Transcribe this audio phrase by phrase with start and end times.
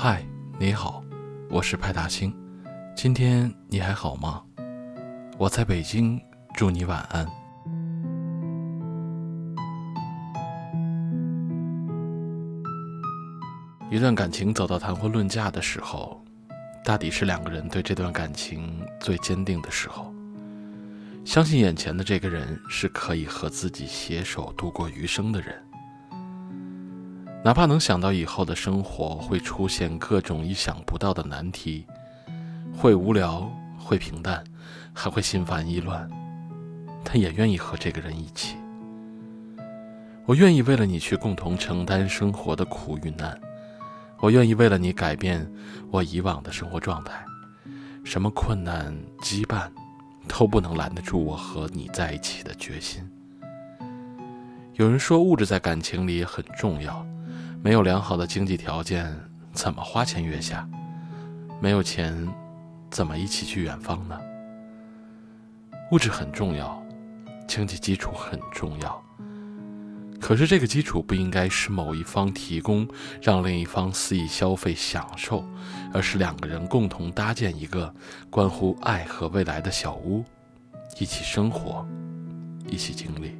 [0.00, 0.24] 嗨，
[0.60, 1.02] 你好，
[1.50, 2.32] 我是派大星。
[2.94, 4.44] 今天你还好吗？
[5.36, 6.22] 我在北京，
[6.54, 7.26] 祝你晚安。
[13.90, 16.24] 一段感情走到谈婚论嫁的时候，
[16.84, 20.14] 大抵是两个人对这段感情最坚定的时候，
[21.24, 25.60] 相信眼前的这个人是可以和自己携手度过余生的人。
[27.48, 31.86] 哪怕能想到以后的生活会出现各种意想不到的难题，
[32.76, 34.44] 会无聊，会平淡，
[34.92, 36.06] 还会心烦意乱，
[37.02, 38.58] 但也愿意和这个人一起。
[40.26, 43.40] 我愿意为了你去共同承担生活的苦与难，
[44.18, 45.50] 我愿意为了你改变
[45.90, 47.24] 我以往的生活状态，
[48.04, 49.70] 什么困难羁绊，
[50.28, 53.02] 都不能拦得住我和你在一起的决心。
[54.74, 57.02] 有人说，物质在感情里很重要。
[57.60, 59.14] 没有良好的经济条件，
[59.52, 60.66] 怎么花前月下？
[61.60, 62.26] 没有钱，
[62.88, 64.18] 怎么一起去远方呢？
[65.90, 66.80] 物质很重要，
[67.48, 69.02] 经济基础很重要。
[70.20, 72.86] 可是这个基础不应该是某一方提供，
[73.20, 75.44] 让另一方肆意消费享受，
[75.92, 77.92] 而是两个人共同搭建一个
[78.30, 80.24] 关乎爱和未来的小屋，
[80.98, 81.86] 一起生活，
[82.68, 83.36] 一起经历。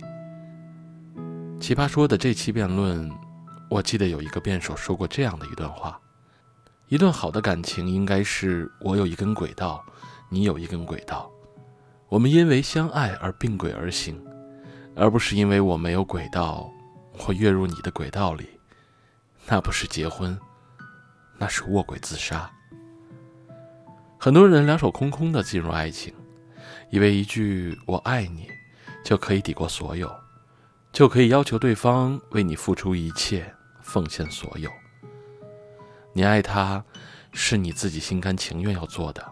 [1.61, 3.09] 奇葩说的这期辩论。
[3.71, 6.01] 我记得有一个辩手说过这样的一段话：
[6.89, 9.85] 一段好的感情应该是我有一根轨道，
[10.31, 11.31] 你有一根轨道，
[12.09, 14.19] 我们因为相爱而并轨而行，
[14.97, 16.71] 而不是因为我没有轨道，
[17.27, 18.49] 我跃入你的轨道里，
[19.47, 20.39] 那不是结婚，
[21.37, 22.51] 那是卧轨自杀。
[24.19, 26.15] 很多人两手空空的进入爱情，
[26.91, 28.49] 以为一句“我爱你”
[29.05, 30.11] 就可以抵过所有，
[30.91, 33.55] 就可以要求对方为你付出一切。
[33.89, 34.71] 奉献所有，
[36.13, 36.85] 你爱他，
[37.33, 39.27] 是你自己心甘情愿要做的，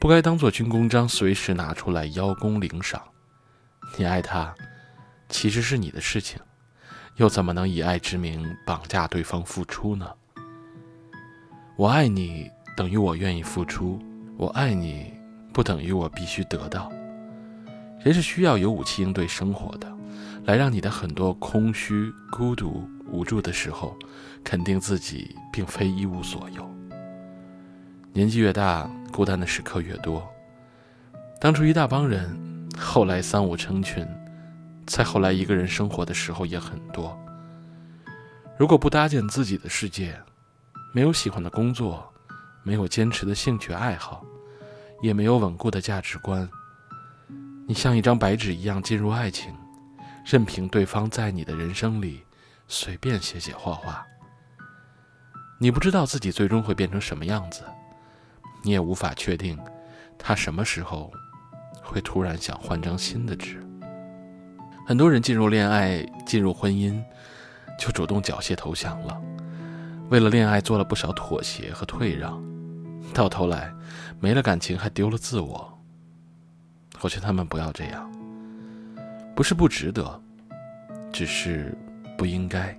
[0.00, 3.02] 不该当做军功章随时拿出来邀功领赏。
[3.98, 4.54] 你爱他，
[5.28, 6.40] 其实是你的事情，
[7.16, 10.10] 又怎么能以爱之名绑架对方付出呢？
[11.76, 14.00] 我爱你等于我愿意付出，
[14.38, 15.12] 我爱你
[15.52, 16.90] 不等于我必须得到。
[18.02, 19.94] 人是需要有武器应对生活的，
[20.44, 22.88] 来让你的很多空虚、孤独。
[23.10, 23.96] 无助的时候，
[24.42, 26.68] 肯定自己并非一无所有。
[28.12, 30.26] 年纪越大，孤单的时刻越多。
[31.38, 32.36] 当初一大帮人，
[32.76, 34.04] 后来三五成群，
[34.86, 37.16] 再后来一个人生活的时候也很多。
[38.58, 40.18] 如果不搭建自己的世界，
[40.92, 42.10] 没有喜欢的工作，
[42.64, 44.24] 没有坚持的兴趣爱好，
[45.02, 46.48] 也没有稳固的价值观，
[47.68, 49.54] 你像一张白纸一样进入爱情，
[50.24, 52.24] 任凭对方在你的人生里。
[52.66, 54.02] 随便写写画画，
[55.58, 57.62] 你不知道自己最终会变成什么样子，
[58.62, 59.58] 你也无法确定
[60.18, 61.12] 他什么时候
[61.82, 63.62] 会突然想换张新的纸。
[64.86, 67.04] 很多人进入恋爱、进入婚姻，
[67.78, 69.20] 就主动缴械投降了，
[70.08, 72.42] 为了恋爱做了不少妥协和退让，
[73.12, 73.70] 到头来
[74.20, 75.78] 没了感情，还丢了自我。
[77.02, 78.10] 我劝他们不要这样，
[79.34, 80.20] 不是不值得，
[81.12, 81.76] 只是。
[82.16, 82.72] 不应该。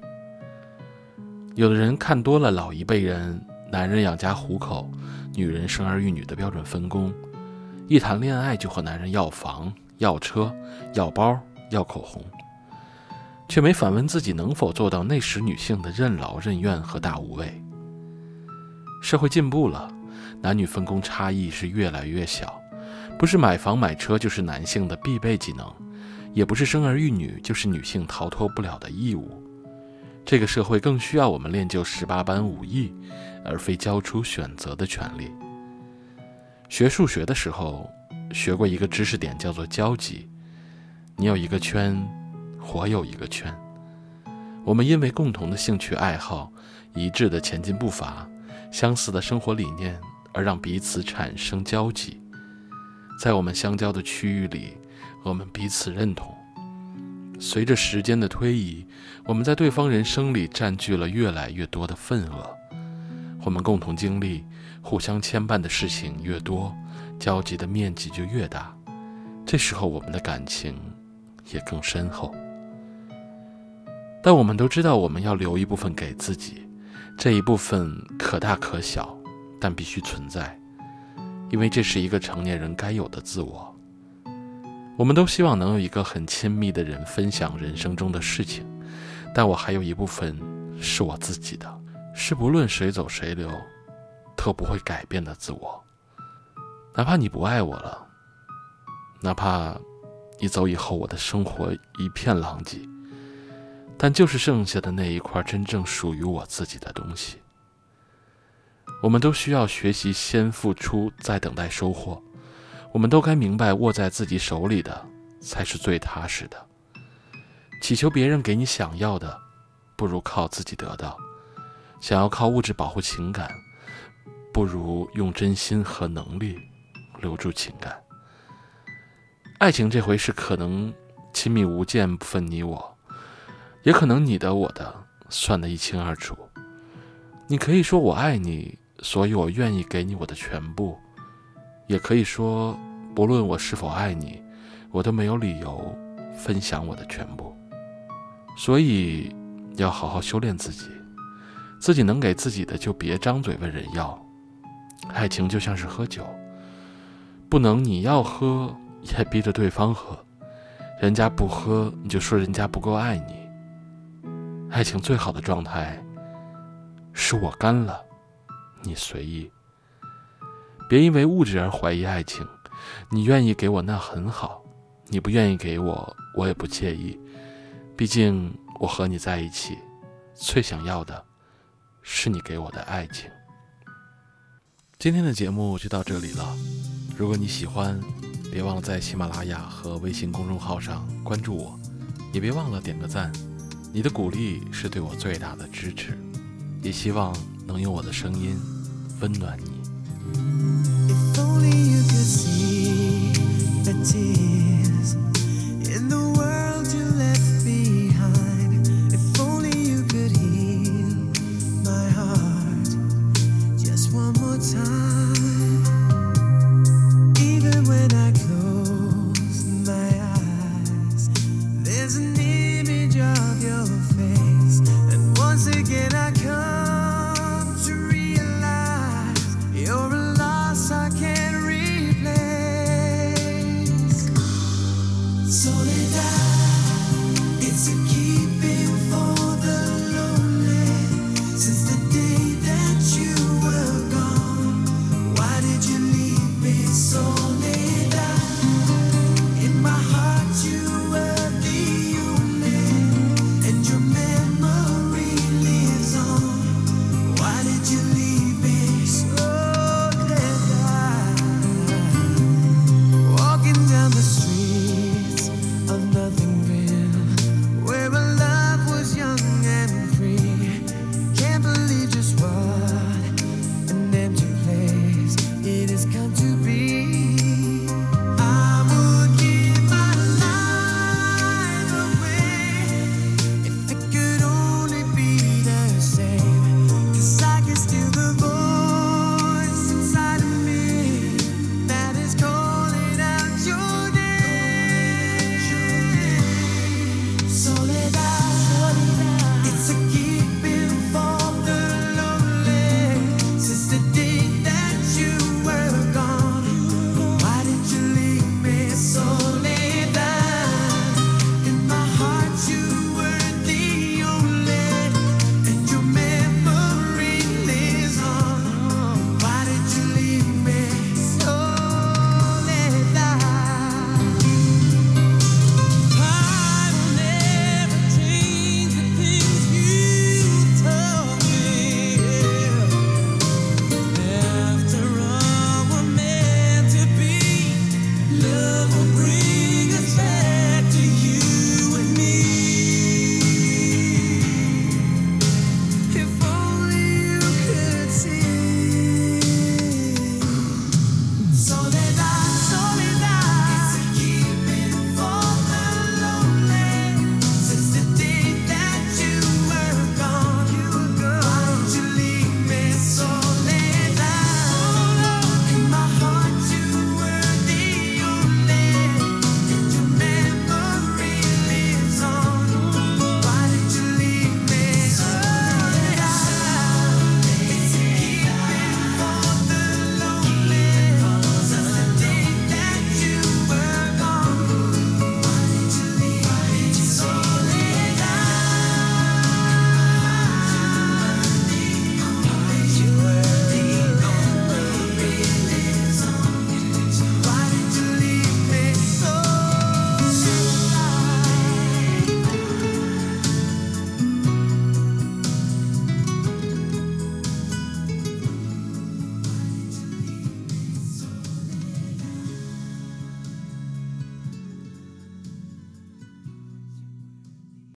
[1.56, 3.38] 有的人看多了老一辈人，
[3.70, 4.90] 男人养家糊口，
[5.34, 7.14] 女人生儿育女的标准分工，
[7.90, 10.56] 一谈恋爱就和男人要房、要车、
[10.94, 11.38] 要包、
[11.70, 12.24] 要口红，
[13.50, 17.62] 却没反问自己能否做到那时女性的任劳任怨和大无畏。
[19.02, 19.92] 社会进步了，
[20.42, 22.58] 男女分工差异是越来越小，
[23.20, 25.70] 不是买房买车就是男性的必备技能。
[26.36, 29.42] 也不是生儿育女就是女性逃脱不了的义务，
[30.26, 32.94] 这个社会更需要我们练就十八般武艺，
[33.46, 35.32] 而非交出选择的权利。
[36.68, 37.90] 学数学的时候，
[38.34, 40.28] 学过一个知识点，叫做交集。
[41.16, 42.06] 你有一个圈，
[42.74, 43.58] 我有一个圈，
[44.66, 46.52] 我们因为共同的兴趣爱好、
[46.94, 48.28] 一致的前进步伐、
[48.74, 49.98] 相似的生活理念，
[50.34, 52.22] 而让彼此产生交集。
[53.18, 54.74] 在我们相交的区域里。
[55.26, 56.32] 我们彼此认同。
[57.40, 58.86] 随着时间的推移，
[59.26, 62.56] 我们在对方人生里占据了越来越多的份额。
[63.44, 64.46] 我们共同经历、
[64.84, 66.72] 互相牵绊的事情越多，
[67.20, 68.72] 交集的面积就越大。
[69.48, 70.76] 这时候，我们的感情
[71.52, 72.34] 也更深厚。
[74.22, 76.68] 但我们都知道，我们要留一部分给自己，
[77.18, 79.18] 这一部分可大可小，
[79.60, 80.56] 但必须存在，
[81.50, 83.75] 因为这是一个成年人该有的自我。
[84.98, 88.66] 我们都希望能有一个很亲密的人分享人生中的事情，
[89.34, 90.40] 但我还有一部分
[90.80, 91.82] 是我自己的。
[92.18, 93.52] 是不论谁走谁留，
[94.38, 95.84] 都不会改变的自我。
[96.94, 98.08] 哪怕你不爱我了，
[99.20, 99.78] 哪怕
[100.40, 102.80] 你走以后我的生活一片狼藉，
[103.98, 107.40] 但就是剩下的那一块真正属于我自己的东西。
[109.04, 112.24] 我们都需要学习先付出，再等待收获。
[112.96, 115.06] 我们都该明白，握在自己手里的
[115.42, 116.66] 才是最踏实的。
[117.82, 119.38] 祈求别人给你想要的，
[119.98, 121.18] 不如靠自己得到。
[122.00, 123.52] 想要靠物质保护情感，
[124.54, 126.58] 不如用真心和能力。
[127.20, 128.02] 留住情感，
[129.58, 130.94] 爱情这回是可能
[131.34, 132.98] 亲密无间，不分你我，
[133.84, 134.96] 也可能你的我的
[135.28, 136.38] 算得一清二楚。
[137.48, 140.98] 你可以说我爱你，所以我愿意给你我的全部；
[141.88, 142.78] 也可以说，
[143.14, 144.42] 不论我是否爱你，
[144.92, 145.96] 我都没有理由
[146.36, 147.56] 分享我的全部。
[148.58, 149.36] 所以，
[149.76, 150.88] 要好好修炼自己，
[151.80, 154.20] 自己能给自己的就别张嘴问人要。
[155.14, 156.26] 爱情就像是喝酒。
[157.48, 160.18] 不能你要喝也逼着对方喝，
[161.00, 163.46] 人家不喝你就说人家不够爱你。
[164.72, 166.04] 爱情最好的状态
[167.14, 168.02] 是我干了，
[168.82, 169.50] 你随意。
[170.88, 172.46] 别因为物质而怀疑爱情，
[173.10, 174.64] 你愿意给我那很好，
[175.08, 177.20] 你不愿意给我我也不介意，
[177.96, 179.78] 毕竟我和你在一起，
[180.34, 181.24] 最想要的
[182.02, 183.30] 是你给我的爱情。
[185.00, 186.56] 今天的节目就到这里了。
[187.18, 188.00] 如果你喜欢，
[188.52, 191.80] 别忘了在喜马拉雅和微信公众号上关注我，
[192.32, 193.32] 也别忘了点个赞，
[193.92, 196.18] 你的鼓励是对我最大的支持，
[196.82, 197.36] 也希望
[197.66, 198.58] 能用我的声音
[199.20, 199.75] 温暖你。
[200.34, 203.32] If only you could see
[203.84, 204.45] the tears.